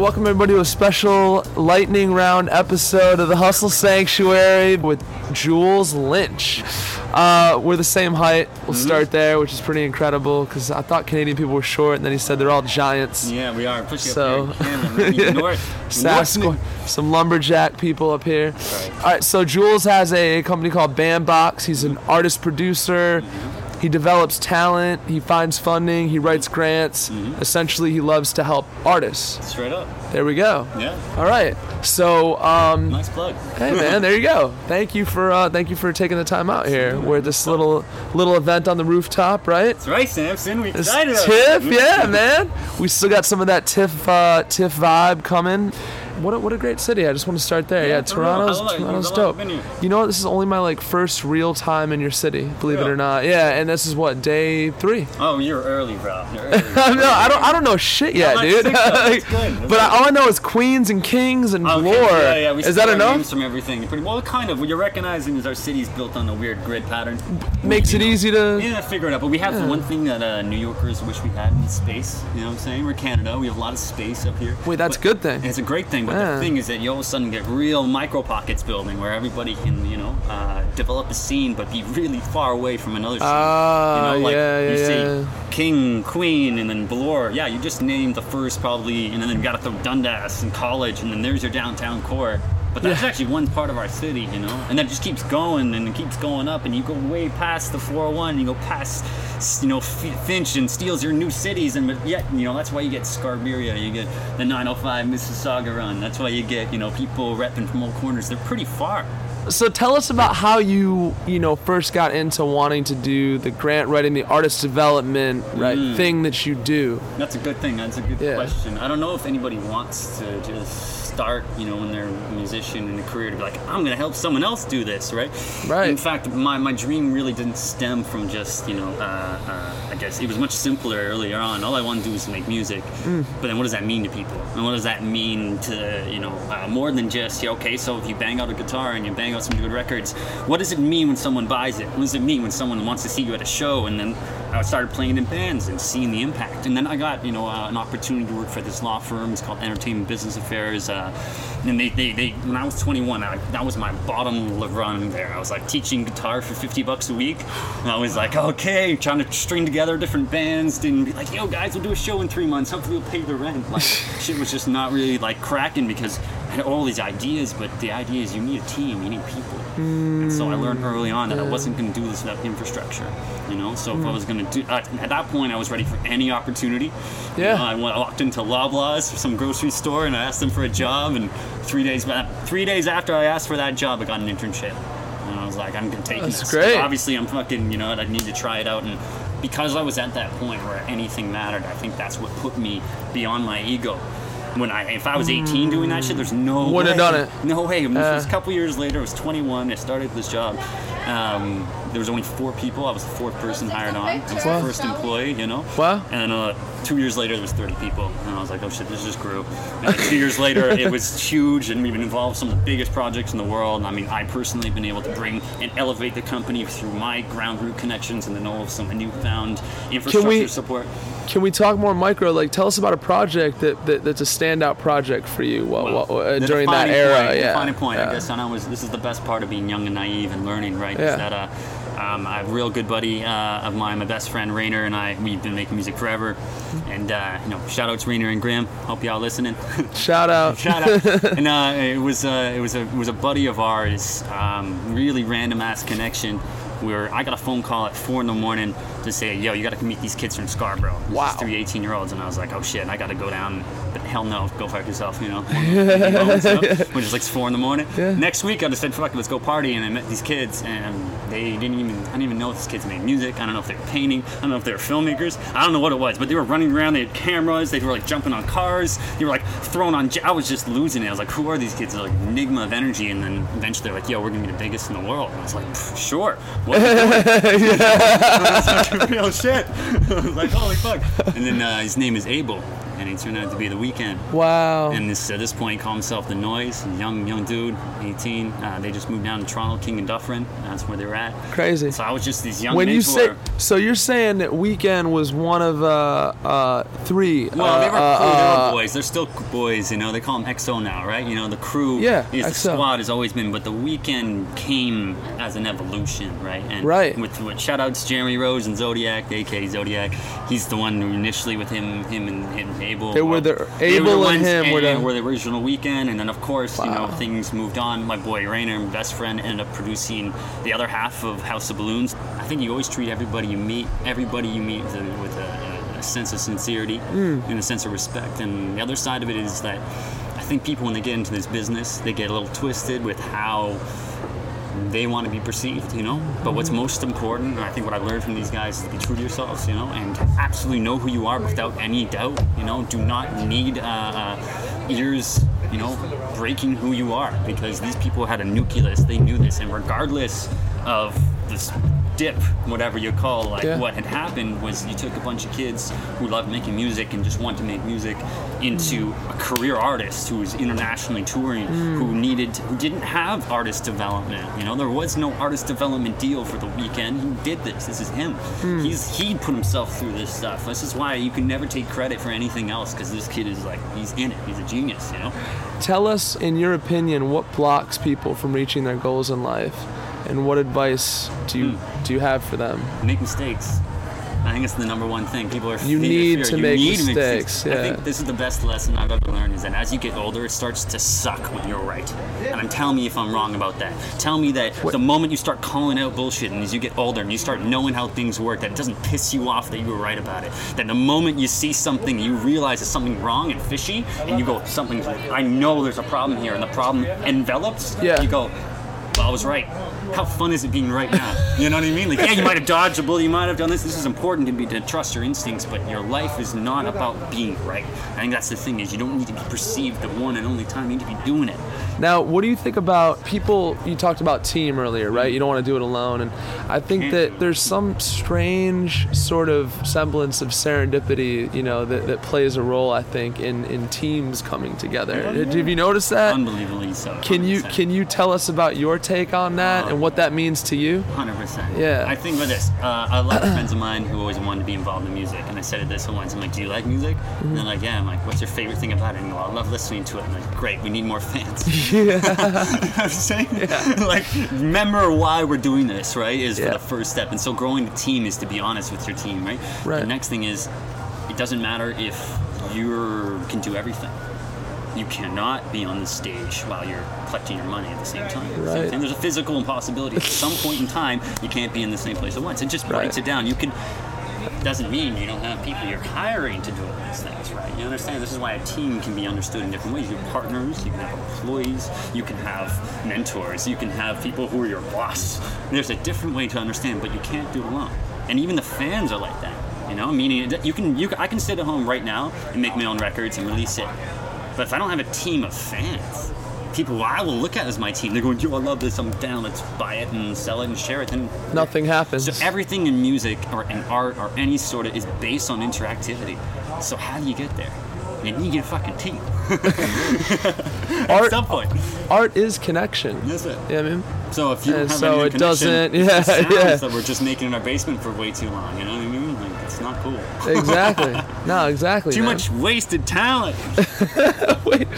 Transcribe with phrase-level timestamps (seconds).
[0.00, 6.62] Welcome everybody to a special lightning round episode of the Hustle Sanctuary with Jules Lynch.
[7.12, 8.48] Uh, we're the same height.
[8.64, 12.04] We'll start there, which is pretty incredible because I thought Canadian people were short, and
[12.04, 13.30] then he said they're all giants.
[13.30, 13.82] Yeah, we are.
[13.82, 14.56] Pushing So- up
[14.96, 15.92] here in Canada, north.
[16.88, 18.52] Some lumberjack people up here.
[18.52, 18.92] Right.
[18.96, 21.66] All right, so Jules has a company called Bandbox.
[21.66, 23.22] He's an artist producer.
[23.80, 25.00] He develops talent.
[25.08, 26.08] He finds funding.
[26.08, 27.08] He writes grants.
[27.08, 27.40] Mm-hmm.
[27.40, 29.44] Essentially, he loves to help artists.
[29.48, 29.88] Straight up.
[30.12, 30.66] There we go.
[30.78, 30.98] Yeah.
[31.16, 31.56] All right.
[31.82, 33.34] So, um, Nice plug.
[33.56, 34.52] hey man, there you go.
[34.66, 37.00] Thank you for uh, thank you for taking the time out here.
[37.00, 37.84] We're at this little
[38.14, 39.74] little event on the rooftop, right?
[39.74, 40.60] That's right, Samson.
[40.60, 41.16] We excited.
[41.24, 42.50] TIFF, yeah, man.
[42.78, 45.72] We still got some of that TIFF uh, TIFF vibe coming.
[46.22, 47.06] What a, what a great city!
[47.06, 47.86] I just want to start there.
[47.88, 48.00] Yeah, Yeah.
[48.02, 49.36] Toronto's long- Toronto's dope.
[49.36, 49.62] you been here?
[49.82, 50.06] You know what?
[50.06, 52.50] This is only my like first real time in your city.
[52.60, 53.24] Believe it or not.
[53.24, 55.06] Yeah, and this is what day three.
[55.18, 56.26] Oh, you're early, bro.
[56.34, 56.62] You're early.
[56.96, 57.42] no, I don't.
[57.42, 58.64] I don't know shit yet, dude.
[58.64, 58.70] sick, though.
[58.72, 59.32] That's good.
[59.32, 59.80] That's but good.
[59.80, 61.94] all I know is queens and kings and Okay, lore.
[61.94, 62.52] Yeah, yeah.
[62.52, 63.16] We is that enough?
[63.16, 63.86] names from everything.
[63.88, 64.58] Pretty well, kind of.
[64.60, 67.18] What you're recognizing is our city's built on a weird grid pattern.
[67.62, 68.58] Makes it know, easy to.
[68.62, 69.20] Yeah, figure it out.
[69.20, 72.22] But we have the one thing that uh, New Yorkers wish we had in space.
[72.34, 72.84] You know what I'm saying?
[72.84, 73.38] We're Canada.
[73.38, 74.56] We have a lot of space up here.
[74.66, 75.44] Wait, that's a good thing.
[75.44, 76.34] It's a great thing, but Yeah.
[76.34, 79.12] the thing is that you all of a sudden get real micro pockets building where
[79.12, 83.18] everybody can, you know, uh, develop a scene but be really far away from another
[83.18, 83.28] scene.
[83.28, 85.24] Ah, you know, like yeah, you yeah, say yeah.
[85.50, 87.30] King, Queen, and then Bloor.
[87.30, 90.52] Yeah, you just named the first probably, and then you got to throw Dundas and
[90.52, 92.40] College, and then there's your downtown core.
[92.72, 93.08] But that's Yeah.
[93.08, 95.94] actually one part of our city, you know, and that just keeps going and it
[95.94, 99.04] keeps going up, and you go way past the 401, and you go past,
[99.60, 102.90] you know, Finch and Steeles your new cities, and yet, you know, that's why you
[102.90, 106.00] get Scarberia, you get the 905 Mississauga run.
[106.00, 108.28] That's why you get, you know, people repping from all corners.
[108.28, 109.04] They're pretty far.
[109.48, 113.50] So tell us about how you, you know, first got into wanting to do the
[113.50, 115.96] grant writing, the artist development, right Mm.
[115.96, 117.00] thing that you do.
[117.18, 117.78] That's a good thing.
[117.78, 118.34] That's a good Yeah.
[118.34, 118.76] question.
[118.78, 122.88] I don't know if anybody wants to just start, you know, when they're a musician
[122.88, 125.30] in a career to be like, I'm gonna help someone else do this, right?
[125.68, 125.90] Right.
[125.90, 129.96] In fact, my, my dream really didn't stem from just, you know, uh, uh, I
[129.96, 131.62] guess it was much simpler earlier on.
[131.62, 132.82] All I wanted to do was make music.
[133.04, 133.26] Mm.
[133.42, 134.40] But then what does that mean to people?
[134.54, 137.98] And what does that mean to, you know, uh, more than just, yeah, okay, so
[137.98, 140.14] if you bang out a guitar and you bang out some good records,
[140.46, 141.88] what does it mean when someone buys it?
[141.88, 143.84] What does it mean when someone wants to see you at a show?
[143.84, 144.16] And then
[144.52, 146.66] I started playing in bands and seeing the impact.
[146.66, 149.32] And then I got, you know, uh, an opportunity to work for this law firm.
[149.32, 150.88] It's called Entertainment Business Affairs.
[150.88, 151.12] Uh,
[151.64, 155.32] and they, they, they, when I was 21, I, that was my bottom run there.
[155.32, 157.38] I was like teaching guitar for 50 bucks a week.
[157.82, 161.46] And I was like, okay, trying to string together different bands and be like, yo,
[161.46, 162.70] guys, we'll do a show in three months.
[162.70, 163.70] Hopefully, we'll pay the rent.
[163.70, 163.82] Like,
[164.20, 166.18] shit was just not really like cracking because
[166.50, 169.58] had all these ideas, but the idea is you need a team, you need people.
[169.76, 173.10] And so I learned early on that I wasn't going to do this without infrastructure.
[173.48, 175.70] You know, so if I was going to do, uh, at that point, I was
[175.70, 176.86] ready for any opportunity.
[176.86, 177.54] You Yeah.
[177.56, 180.64] know, I went- walked into Loblaws, or some grocery store, and I asked them for
[180.64, 181.14] a job.
[181.14, 181.30] And
[181.62, 182.04] three days,
[182.44, 184.74] three days after I asked for that job, I got an internship.
[185.28, 186.50] And I was like, I'm going to take That's this.
[186.50, 186.76] great.
[186.76, 188.82] Obviously, I'm fucking, you know, I need to try it out.
[188.82, 188.98] And
[189.40, 192.82] because I was at that point where anything mattered, I think that's what put me
[193.14, 193.98] beyond my ego.
[194.56, 197.04] When I, if I was 18 doing that shit, there's no Wouldn't way.
[197.04, 197.44] have done it.
[197.44, 197.84] No way.
[197.86, 197.88] Uh.
[197.88, 199.70] this was a couple years later, I was 21.
[199.70, 200.58] I started this job.
[201.06, 202.86] Um, there was only four people.
[202.86, 204.06] I was the fourth person hired on.
[204.06, 205.64] I was the first employee, you know.
[205.76, 206.02] Wow.
[206.10, 208.68] And then uh, two years later, there was 30 people, and I was like, oh
[208.68, 209.44] shit, this just grew.
[209.82, 212.64] And two years later, it was huge, and we've been involved in some of the
[212.64, 213.78] biggest projects in the world.
[213.78, 216.92] And I mean, I personally have been able to bring and elevate the company through
[216.92, 220.86] my ground root connections and then all of some newfound infrastructure support.
[221.26, 222.32] Can we talk more micro?
[222.32, 225.84] Like, tell us about a project that, that that's a standout project for you while,
[225.84, 227.16] Well, while- uh, during that era.
[227.16, 227.46] point, the yeah.
[227.48, 228.08] defining point, yeah.
[228.08, 228.66] I guess, and I was.
[228.68, 230.98] This is the best part of being young and naive and learning, right?
[230.98, 231.12] Yeah.
[231.12, 231.48] Is that uh,
[232.00, 234.96] um, I have a real good buddy uh, of mine, my best friend Rainer, and
[234.96, 235.18] I.
[235.20, 236.34] We've been making music forever,
[236.86, 238.66] and uh, you know, shout outs Rainer and Graham.
[238.86, 239.54] Hope y'all listening.
[239.94, 240.56] Shout out.
[240.66, 241.24] Shout out.
[241.38, 244.22] and uh, it was uh, it was a it was a buddy of ours.
[244.30, 246.38] Um, really random ass connection.
[246.80, 248.74] Where I got a phone call at four in the morning
[249.04, 251.28] to say, "Yo, you got to meet these kids from Scarborough." These Wow.
[251.38, 253.64] Three 18 year olds, and I was like, "Oh shit, I got to go down."
[253.92, 255.42] But hell no, go fuck yourself, you know.
[256.94, 257.86] When it's like four in the morning.
[257.96, 258.14] Yeah.
[258.14, 260.62] Next week, I just said, "Fuck, it, let's go party," and I met these kids,
[260.62, 260.94] and
[261.30, 261.96] they didn't even.
[261.96, 263.40] I didn't even know if these kids made music.
[263.40, 264.22] I don't know if they were painting.
[264.38, 265.38] I don't know if they were filmmakers.
[265.54, 266.94] I don't know what it was, but they were running around.
[266.94, 267.70] They had cameras.
[267.70, 268.98] They were like jumping on cars.
[269.18, 270.08] They were like throwing on.
[270.10, 271.06] j- I was just losing it.
[271.06, 273.90] I was like, "Who are these kids?" They're like enigma of energy, and then eventually
[273.90, 275.66] they're like, "Yo, we're gonna be the biggest in the world." And I was like,
[275.66, 276.36] "Pff, "Sure."
[276.66, 276.80] What
[279.10, 279.66] real shit.
[279.68, 281.02] I was like, holy fuck.
[281.36, 282.62] And then uh, his name is Abel.
[283.00, 284.18] And he turned out to be the Weeknd.
[284.30, 284.90] Wow.
[284.90, 286.84] And this, at this point, he called himself the Noise.
[286.84, 288.52] A young, young dude, 18.
[288.52, 290.44] Uh, they just moved down to Toronto, King and Dufferin.
[290.64, 291.32] That's where they were at.
[291.52, 291.90] Crazy.
[291.90, 295.32] So I was just these young when you say, so you're saying that Weeknd was
[295.32, 297.48] one of uh, uh, three.
[297.48, 298.26] Well, uh, they were uh, cool.
[298.26, 298.92] They uh, were boys.
[298.92, 299.90] They're still boys.
[299.90, 301.26] You know, they call them XO now, right?
[301.26, 302.00] You know, the crew.
[302.00, 306.62] Yeah, is the squad has always been, but the Weeknd came as an evolution, right?
[306.64, 307.16] And Right.
[307.16, 310.12] With, with shout outs Jeremy Rose and Zodiac, aka Zodiac.
[310.48, 313.12] He's the one who initially with him, him and, and Abel.
[313.12, 316.18] They were the- they were Abel and him were the- were the original Weeknd, and
[316.20, 318.04] then of course, you know, things moved on.
[318.04, 320.32] My boy Rainer, my best friend, ended up producing
[320.64, 322.14] the other half of House of Balloons.
[322.38, 325.98] I think you always treat everybody you meet, everybody you meet with a, with a,
[325.98, 327.40] a sense of sincerity Hmm.
[327.48, 328.40] and a sense of respect.
[328.40, 329.78] And the other side of it is that
[330.36, 333.20] I think people, when they get into this business, they get a little twisted with
[333.20, 333.76] how
[334.88, 336.20] they want to be perceived, you know.
[336.42, 338.98] But what's most important, I think what I learned from these guys, is to be
[338.98, 342.40] true to yourselves, you know, and absolutely know who you are without any doubt.
[342.56, 345.96] You know, do not need uh, uh, ears, you know,
[346.36, 349.00] breaking who you are because these people had a nucleus.
[349.04, 350.48] They knew this, and regardless
[350.84, 351.14] of
[351.48, 351.70] this
[352.20, 352.36] dip,
[352.66, 353.78] whatever you call like Yeah.
[353.78, 357.24] what had happened was you took a bunch of kids who loved making music and
[357.24, 358.14] just wanted to make music
[358.60, 359.30] into mm.
[359.30, 361.96] a career artist who was internationally touring, mm.
[361.96, 364.46] who needed, who didn't have artist development.
[364.58, 367.22] You know, there was no artist development deal for the Weeknd.
[367.22, 367.86] He did this.
[367.86, 368.34] This is him.
[368.60, 368.84] Mm.
[368.84, 370.66] He's he put himself through this stuff.
[370.66, 373.64] This is why you can never take credit for anything else because this kid is
[373.64, 374.38] like he's in it.
[374.46, 375.10] He's a genius.
[375.12, 375.32] You know.
[375.80, 379.86] Tell us, in your opinion, what blocks people from reaching their goals in life,
[380.30, 382.02] and what advice do you Hmm.
[382.04, 382.80] do you have for them?
[383.02, 383.78] make mistakes.
[384.42, 385.50] I think it's the number one thing.
[385.50, 388.32] People are You need to You make need to mistakes, I think this is the
[388.32, 391.40] best lesson I've ever learned is that as you get older, it starts to suck
[391.54, 392.10] when you're right.
[392.46, 393.92] And I'm telling me if I'm wrong about that.
[394.18, 397.20] Tell me that the moment you start calling out bullshit and as you get older
[397.20, 399.86] and you start knowing how things work, that it doesn't piss you off that you
[399.86, 400.52] were right about it.
[400.76, 404.46] That the moment you see something, you realize there's something wrong and fishy, and you
[404.46, 405.06] go, something's.
[405.06, 407.94] I know there's a problem here, and the problem envelops.
[408.02, 408.22] Yeah.
[408.22, 408.50] You go,
[409.30, 409.66] I was right.
[410.16, 411.54] How fun is it being right now?
[411.56, 412.08] You know what I mean?
[412.08, 413.84] Like, yeah, you might have dodged a bullet, you might have done this.
[413.84, 417.30] This is important to be to trust your instincts, but your life is not about
[417.30, 417.84] being right.
[417.84, 420.44] I think that's the thing is you don't need to be perceived the one and
[420.48, 420.90] only time.
[420.90, 421.60] You need to be doing it.
[422.00, 423.76] Now, what do you think about people?
[423.84, 425.32] You talked about team earlier, right?
[425.32, 426.30] You don't want to do it alone, and
[426.68, 432.22] I think that there's some strange sort of semblance of serendipity, you know, that, that
[432.22, 432.90] plays a role.
[432.90, 435.22] I think in in teams coming together.
[435.22, 436.34] Have you noticed that?
[436.34, 437.18] Unbelievably so.
[437.22, 437.72] Can you 100%.
[437.72, 441.02] can you tell us about your take on that and what that means to you?
[441.02, 441.76] Hundred percent.
[441.76, 442.04] Yeah.
[442.06, 444.74] I think with this, uh, lot of friends of mine who always wanted to be
[444.74, 446.34] involved in music, and I said it this once.
[446.34, 448.78] I'm like, "Do you like music?" And they're like, "Yeah." I'm like, "What's your favorite
[448.78, 451.04] thing about it?" And go, "I love listening to it." I'm like, "Great, we need
[451.04, 452.00] more fans." Yeah.
[452.02, 453.48] You know what I'm saying?
[453.56, 453.94] yeah.
[454.06, 456.38] like, remember why we're doing this, right?
[456.38, 456.66] Is Yeah.
[456.66, 457.30] for the first step.
[457.30, 459.58] And so, growing the team is to be honest with your team, right?
[459.84, 460.00] Right.
[460.00, 460.68] The next thing is,
[461.28, 462.36] it doesn't matter if
[462.74, 464.10] you can do everything.
[464.96, 468.48] You cannot be on the stage while you're collecting your money at the same time.
[468.64, 468.90] Right.
[468.90, 468.98] thing.
[469.00, 470.16] There's a physical impossibility.
[470.16, 472.60] At some point in time, you can't be in the same place at once.
[472.60, 472.94] It just Right.
[473.04, 473.46] writes it down.
[473.46, 473.72] You can.
[474.62, 477.78] Doesn't mean you don't have people you're hiring to do all these things, right?
[477.78, 478.22] You understand?
[478.22, 480.10] This is why a team can be understood in different ways.
[480.10, 484.48] You have partners, you can have employees, you can have mentors, you can have people
[484.48, 485.40] who are your boss.
[485.70, 487.90] There's a different way to understand, but you can't do it alone.
[488.28, 489.88] And even the fans are like that.
[489.88, 492.76] You know, meaning you can, you I can sit at home right now and make
[492.76, 493.88] my own records and release it.
[494.56, 496.32] But if I don't have a team of fans,
[496.74, 498.98] people I will look at as my team, they're going, "Yo, I love this.
[498.98, 499.42] I'm down.
[499.42, 502.24] Let's buy it and sell it and share it." And Nothing happens.
[502.24, 506.36] so everything in music or in art or any sort of is based on interactivity.
[506.82, 507.72] So how do you get there?
[508.24, 509.18] And you need a fucking team.
[509.50, 511.70] At Art- some point.
[512.10, 513.20] Art is connection.
[513.26, 513.58] That's it.
[513.70, 516.42] Yeah, I mean, So if you don't have so any it connection, doesn't- it's yeah,
[516.48, 516.76] the yeah.
[516.76, 518.78] that we're just making in our basement for way too long.
[518.78, 519.09] You know what I mean?
[520.02, 520.18] Cool.
[520.48, 521.12] exactly.
[521.46, 522.12] no, exactly.
[522.12, 522.32] Too man.
[522.32, 523.56] much wasted talent.
[524.64, 524.88] Wait,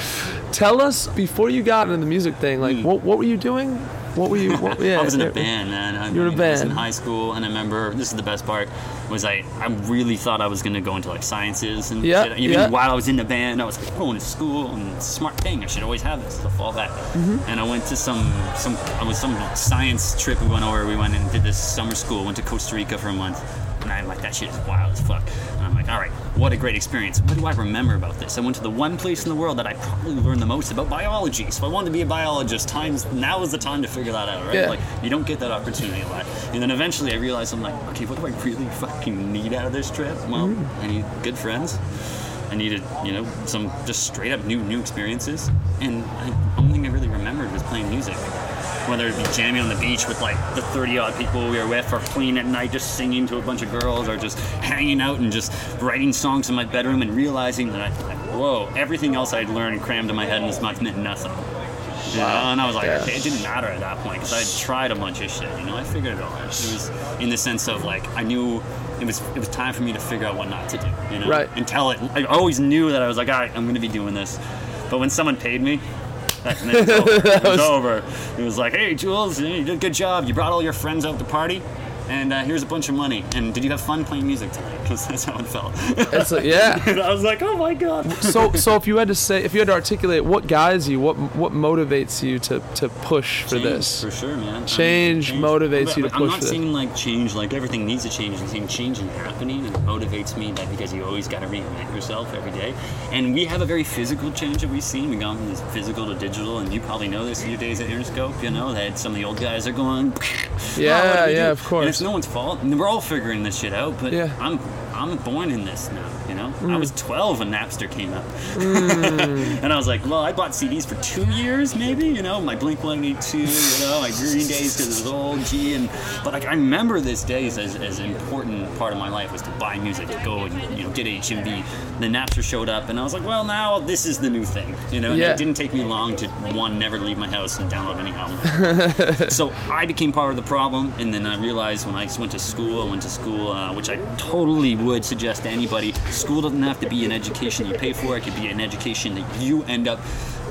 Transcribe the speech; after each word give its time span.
tell 0.53 0.81
us 0.81 1.09
before 1.09 1.51
you 1.51 1.63
got 1.63 1.89
into 1.89 1.99
the 1.99 2.07
music 2.07 2.37
thing. 2.37 2.61
Like, 2.61 2.83
what 2.85 3.03
what 3.03 3.19
were 3.19 3.25
you 3.25 3.37
doing? 3.37 3.77
What 4.15 4.29
were 4.29 4.37
you? 4.37 4.57
What, 4.59 4.79
yeah. 4.81 5.01
I 5.01 5.03
was 5.03 5.15
in 5.15 5.23
a 5.23 5.31
band, 5.31 5.71
man. 5.71 5.97
I, 5.97 6.11
You 6.11 6.21
were 6.21 6.29
in 6.29 6.39
a 6.39 6.45
I 6.45 6.51
was 6.51 6.61
in 6.61 6.71
high 6.71 6.91
school, 6.91 7.33
and 7.33 7.45
I 7.45 7.49
remember 7.49 7.95
this 7.95 8.11
is 8.11 8.17
the 8.17 8.23
best 8.23 8.45
part 8.45 8.69
was 9.11 9.25
I 9.25 9.45
I 9.59 9.67
really 9.89 10.17
thought 10.17 10.41
I 10.41 10.47
was 10.47 10.63
gonna 10.63 10.81
go 10.81 10.97
into 10.97 11.09
like 11.09 11.23
sciences 11.23 11.91
and 11.91 12.03
Yeah, 12.05 12.25
shit. 12.25 12.39
Even 12.39 12.59
yeah. 12.59 12.69
while 12.69 12.91
I 12.91 12.95
was 12.95 13.09
in 13.09 13.17
the 13.17 13.25
band, 13.25 13.61
I 13.63 13.65
was 13.65 13.83
like 13.83 13.97
going 13.97 14.19
to 14.19 14.25
school 14.25 14.73
and 14.75 15.03
smart 15.03 15.37
thing. 15.39 15.63
I 15.63 15.67
should 15.67 15.83
always 15.83 16.03
have 16.03 16.23
this 16.23 16.39
to 16.39 16.51
fall 16.51 16.73
back. 16.73 16.91
Mm-hmm. 16.91 17.39
And 17.49 17.59
I 17.61 17.63
went 17.63 17.87
to 17.87 17.97
some 17.97 18.33
some 18.57 18.77
I 19.01 19.05
was 19.05 19.19
some 19.19 19.37
science 19.57 20.21
trip 20.23 20.41
we 20.41 20.49
went 20.49 20.65
over. 20.65 20.87
We 20.87 20.97
went 20.97 21.15
and 21.15 21.31
did 21.33 21.43
this 21.43 21.59
summer 21.59 21.95
school. 21.95 22.25
Went 22.25 22.37
to 22.37 22.43
Costa 22.43 22.75
Rica 22.75 22.99
for 22.99 23.09
a 23.09 23.13
month. 23.13 23.39
And 23.83 23.91
I'm 23.93 24.07
like, 24.07 24.23
that 24.23 24.35
shit 24.35 24.49
is 24.49 24.59
wild 24.67 24.93
as 24.93 25.01
fuck. 25.01 25.23
And 25.57 25.61
I'm 25.67 25.75
like, 25.75 25.89
all 25.89 25.99
right, 25.99 26.11
what 26.37 26.53
a 26.53 26.57
great 26.57 26.77
experience. 26.77 27.21
What 27.23 27.37
do 27.37 27.47
I 27.47 27.53
remember 27.53 27.95
about 27.95 28.19
this? 28.19 28.39
I 28.39 28.41
went 28.41 28.57
to 28.57 28.63
the 28.63 28.71
one 28.71 28.97
place 28.97 29.25
in 29.25 29.29
the 29.29 29.35
world 29.35 29.59
that 29.59 29.67
I 29.67 29.75
probably 29.75 30.15
learned 30.15 30.41
the 30.41 30.47
most 30.47 30.71
about 30.71 30.89
biology. 30.89 31.51
So 31.51 31.67
I 31.67 31.69
wanted 31.69 31.87
to 31.87 31.93
be 31.93 32.03
a 32.03 32.07
biologist. 32.07 32.69
Times 32.69 33.05
now 33.13 33.43
is 33.43 33.51
the 33.51 33.59
time 33.59 33.83
to 33.83 33.89
figure 33.89 34.13
that 34.13 34.29
out, 34.29 34.45
right? 34.47 34.55
Yeah. 34.55 34.69
Like 34.69 34.81
you 35.03 35.11
don't 35.11 35.27
get 35.27 35.41
that 35.41 35.51
opportunity 35.51 36.01
a 36.03 36.09
lot. 36.09 36.25
And 36.53 36.63
then 36.63 36.71
eventually 36.71 37.13
I 37.13 37.17
realized 37.17 37.53
I'm 37.53 37.63
like, 37.63 37.75
okay, 37.91 38.07
what 38.07 38.19
do 38.21 38.27
I 38.27 38.31
really 38.45 38.67
fucking 38.67 39.33
need 39.33 39.53
out 39.53 39.67
of 39.67 39.73
this 39.73 39.91
trip? 39.91 40.17
Well, 40.29 40.49
Mm-hmm. 40.49 40.81
I 40.81 40.87
need 40.87 41.05
good 41.23 41.37
friends. 41.39 41.79
I 42.51 42.55
needed, 42.55 42.83
you 43.05 43.13
know, 43.13 43.27
some 43.47 43.71
just 43.87 44.05
straight 44.07 44.31
up 44.33 44.45
new 44.45 44.63
new 44.63 44.79
experiences. 44.81 45.51
And 45.81 46.05
I, 46.05 46.29
the 46.31 46.61
only 46.61 46.73
thing 46.75 46.87
I 46.87 46.91
really 46.91 47.09
remembered 47.09 47.51
was 47.53 47.63
playing 47.65 47.89
music. 47.89 48.15
Whether 48.89 49.09
it 49.09 49.17
be 49.17 49.23
jamming 49.33 49.63
on 49.63 49.69
the 49.69 49.77
beach 49.77 50.07
with 50.09 50.21
like 50.21 50.37
the 50.55 50.63
30 50.63 50.99
odd 50.99 51.15
people 51.17 51.49
we 51.49 51.59
were 51.59 51.67
with, 51.67 51.93
or 51.93 51.99
playing 52.01 52.39
at 52.39 52.47
night 52.47 52.73
just 52.73 52.97
singing 52.97 53.27
to 53.29 53.39
a 53.39 53.43
bunch 53.43 53.63
of 53.63 53.71
girls, 53.71 54.09
or 54.09 54.17
just 54.17 54.39
hanging 54.61 55.01
out 55.01 55.19
and 55.19 55.33
just 55.33 55.53
writing 55.81 56.13
songs 56.13 56.49
in 56.49 56.55
my 56.55 56.65
bedroom 56.65 57.03
and 57.03 57.15
realizing 57.15 57.73
that 57.73 57.81
I, 57.81 57.91
whoa, 58.37 58.69
everything 58.77 59.15
else 59.15 59.33
I'd 59.33 59.49
learned 59.49 59.83
crammed 59.83 60.11
in 60.11 60.17
my 60.17 60.27
head 60.27 60.41
in 60.41 60.47
this 60.47 60.61
month 60.61 60.83
meant 60.83 60.99
nothing. 60.99 61.33
You 62.13 62.19
know, 62.19 62.27
and 62.27 62.61
I 62.61 62.67
was 62.67 62.77
like, 62.77 62.89
okay, 62.89 63.17
it 63.17 63.23
didn't 63.23 63.43
matter 63.43 63.69
at 63.69 63.81
that 63.81 63.97
point 63.99 64.17
because 64.17 64.33
I 64.35 64.41
had 64.41 64.61
tried 64.61 64.91
a 64.91 64.95
bunch 64.95 65.23
of 65.23 65.31
shit. 65.31 65.49
You 65.59 65.65
know, 65.65 65.77
I 65.77 65.83
figured 65.85 66.19
it 66.19 66.23
all 66.23 66.31
out. 66.33 66.45
It 66.45 66.73
was 66.73 66.91
in 67.21 67.31
the 67.31 67.39
sense 67.39 67.69
of 67.69 67.85
like 67.85 68.07
I 68.11 68.23
knew 68.23 68.63
it 69.01 69.07
was 69.07 69.23
it 69.29 69.39
was 69.39 69.49
time 69.49 69.73
for 69.73 69.83
me 69.83 69.95
to 69.95 69.99
figure 69.99 70.27
out 70.27 70.37
what 70.37 70.51
not 70.51 70.69
to 70.71 70.77
do. 70.79 70.87
You 71.11 71.21
know, 71.21 71.29
Right. 71.29 71.49
Until 71.57 71.91
it, 71.91 71.99
I 72.13 72.25
always 72.25 72.61
knew 72.61 72.91
that 72.93 73.01
I 73.01 73.09
was 73.09 73.17
like, 73.17 73.29
all 73.31 73.41
right, 73.41 73.51
I'm 73.57 73.65
going 73.65 73.77
to 73.77 73.81
be 73.81 73.89
doing 73.89 74.13
this. 74.13 74.39
But 74.91 74.99
when 74.99 75.09
someone 75.09 75.37
paid 75.37 75.63
me, 75.63 75.81
that, 76.45 76.59
then 76.59 76.89
it 76.89 76.89
was 76.89 76.91
over. 76.91 77.29
it 77.29 77.43
was 77.45 77.61
over. 77.61 78.05
It 78.37 78.45
was 78.45 78.59
like, 78.59 78.73
hey, 78.73 78.95
Jules, 78.97 79.41
you 79.41 79.65
did 79.65 79.71
a 79.71 79.77
good 79.77 79.95
job. 79.95 80.27
You 80.27 80.35
brought 80.35 80.51
all 80.51 80.63
your 80.63 80.73
friends 80.73 81.07
out 81.07 81.19
to 81.21 81.25
party. 81.25 81.63
And 82.09 82.33
uh, 82.33 82.45
here's 82.45 82.63
a 82.63 82.67
bunch 82.67 82.89
of 82.89 82.95
money. 82.95 83.25
And 83.35 83.55
did 83.55 83.65
you 83.65 83.71
have 83.71 83.81
fun 83.81 84.05
playing 84.05 84.27
music 84.27 84.53
tonight? 84.53 84.83
Because 84.83 85.07
that's 85.07 85.25
how 85.25 85.39
it 85.39 85.47
felt. 85.47 85.75
Like, 86.31 86.45
yeah. 86.45 86.83
and 86.87 87.01
I 87.01 87.13
was 87.13 87.23
like, 87.23 87.43
oh 87.43 87.57
my 87.57 87.75
god. 87.75 88.13
so 88.23 88.53
so 88.53 88.77
if 88.77 88.87
you 88.87 88.97
had 88.97 89.09
to 89.09 89.15
say 89.15 89.43
if 89.45 89.55
you 89.55 89.61
had 89.61 89.69
to 89.69 89.73
articulate 89.73 90.25
what 90.25 90.47
guides 90.47 90.89
you 90.89 91.01
what 91.01 91.17
what 91.37 91.53
motivates 91.53 92.23
you 92.23 92.39
to 92.41 92.61
to 92.75 92.89
push 92.89 93.43
for 93.45 93.51
Change, 93.51 93.63
this 93.65 94.05
for 94.05 94.11
sure, 94.11 94.37
man. 94.37 94.67
Change 94.67 95.33
motivates 95.33 95.97
you 95.97 96.05
to 96.05 96.11
push. 96.11 96.21
I'm 96.21 96.27
not 96.27 96.39
for 96.41 96.45
this. 96.47 96.53
like 96.53 96.95
change, 96.97 97.35
like 97.35 97.55
everything 97.55 97.87
needs 97.87 98.03
to 98.05 98.11
change. 98.11 98.41
I'm 98.41 98.49
saying 98.49 98.69
change 98.69 98.99
is 98.99 99.11
happening, 99.17 99.67
and 99.67 99.75
it 99.75 99.83
motivates 99.83 100.37
me 100.37 100.53
that 100.53 100.71
because 100.71 100.93
you 100.93 101.05
always 101.05 101.29
got 101.29 101.41
to 101.41 101.47
reinvent 101.47 101.95
yourself 101.95 102.33
every 102.35 102.53
day. 102.53 102.75
And 103.11 103.35
we 103.35 103.45
have 103.45 103.61
a 103.61 103.67
very 103.67 103.85
physical 103.85 104.33
change 104.33 104.63
that 104.63 104.71
we've 104.71 104.83
seen. 104.83 105.11
We've 105.11 105.21
gone 105.21 105.37
from 105.37 105.49
this 105.49 105.61
physical 105.73 106.07
to 106.07 106.15
digital, 106.15 106.59
and 106.59 106.73
you 106.73 106.81
probably 106.81 107.09
know 107.09 107.25
this 107.25 107.43
in 107.43 107.51
your 107.51 107.59
days 107.59 107.81
at 107.81 107.89
Interscope. 107.89 108.43
You 108.43 108.51
know 108.51 108.73
that 108.73 108.99
some 108.99 109.13
of 109.13 109.17
the 109.17 109.25
old 109.25 109.41
guys 109.41 109.67
are 109.67 109.73
going. 109.73 110.13
Yeah, 110.77 111.01
"Oh, 111.03 111.09
what 111.09 111.27
do 111.27 111.31
we 111.31 111.37
yeah, 111.37 111.47
do?" 111.47 111.53
of 111.53 111.65
course. 111.65 111.87
And 111.87 111.92
it's 111.93 112.01
no 112.01 112.11
one's 112.11 112.27
fault. 112.27 112.61
And 112.63 112.79
we're 112.79 112.89
all 112.89 113.01
figuring 113.01 113.43
this 113.43 113.59
shit 113.59 113.73
out. 113.73 113.95
But 114.01 114.13
Yeah. 114.13 114.31
I'm 114.41 114.59
I'm 114.95 115.17
born 115.19 115.51
in 115.51 115.65
this 115.65 115.91
now. 115.91 116.09
You 116.29 116.35
know, 116.35 116.53
Mm. 116.61 116.73
I 116.75 116.77
was 116.77 116.91
12 116.93 117.39
when 117.41 117.51
Napster 117.51 117.91
came 117.91 118.13
out. 118.13 118.25
And 119.63 119.73
I 119.73 119.77
was 119.77 119.87
like, 119.87 120.05
well, 120.07 120.21
I 120.21 120.33
bought 120.33 120.51
CDs 120.53 120.87
for 120.87 120.97
two 121.03 121.25
years, 121.31 121.75
maybe. 121.77 122.07
You 122.07 122.23
know, 122.23 122.41
my 122.41 122.55
Blink 122.57 122.83
182, 122.83 123.39
you 123.39 123.45
know, 123.87 124.01
my 124.01 124.11
Green 124.11 124.47
Days 124.47 124.77
because 124.77 125.01
it 125.01 125.05
was 125.05 125.07
old 125.07 125.41
G. 125.47 125.75
And 125.75 125.89
but 126.25 126.33
like, 126.33 126.45
I 126.47 126.51
remember 126.55 127.01
this 127.01 127.23
days 127.25 127.59
as, 127.59 127.77
as 127.77 127.99
an 128.01 128.11
important 128.11 128.77
part 128.79 128.93
of 128.93 128.99
my 128.99 129.09
life 129.09 129.33
was 129.33 129.43
to 129.43 129.51
buy 129.53 129.79
music, 129.79 130.09
to 130.09 130.21
go 130.25 130.45
and 130.45 130.55
you 130.79 130.85
know 130.85 130.91
get 130.91 131.07
HMV. 131.07 131.65
Then 132.01 132.13
Napster 132.13 132.43
showed 132.43 132.69
up, 132.69 132.89
and 132.89 132.99
I 132.99 133.03
was 133.03 133.15
like, 133.15 133.25
well, 133.25 133.45
now 133.45 133.79
this 133.79 134.05
is 134.07 134.19
the 134.19 134.31
new 134.31 134.45
thing. 134.45 134.75
You 134.91 135.01
know, 135.01 135.15
Yeah. 135.15 135.33
it 135.33 135.37
didn't 135.39 135.55
take 135.55 135.73
me 135.75 135.85
long 135.85 136.17
to 136.17 136.29
one 136.55 136.79
never 136.79 136.99
leave 136.99 137.19
my 137.19 137.29
house 137.29 137.59
and 137.59 137.71
download 137.71 137.97
any 137.99 138.13
album. 138.13 139.29
so 139.31 139.53
I 139.71 139.87
became 139.87 140.13
part 140.13 140.31
of 140.31 140.37
the 140.37 140.43
problem, 140.57 140.93
and 140.99 141.13
then 141.15 141.27
I 141.27 141.37
realized 141.41 141.82
when 141.87 141.95
I 141.95 142.09
went 142.19 142.33
to 142.33 142.39
school, 142.39 142.83
I 142.83 142.91
went 142.91 143.03
to 143.03 143.11
school, 143.11 143.53
uh, 143.53 143.73
which 143.75 143.89
I 143.89 143.97
totally 144.17 144.77
would 144.77 145.05
suggest 145.05 145.43
to 145.43 145.49
anybody. 145.49 145.93
School 146.11 146.41
doesn't 146.41 146.63
have 146.63 146.81
to 146.81 146.89
be 146.89 147.05
an 147.05 147.13
education 147.13 147.67
you 147.67 147.75
pay 147.75 147.93
for; 147.93 148.17
it 148.17 148.23
could 148.23 148.37
be 148.37 148.49
an 148.49 148.61
education 148.61 149.15
that 149.15 149.41
you 149.41 149.63
end 149.65 149.89
up 149.89 150.01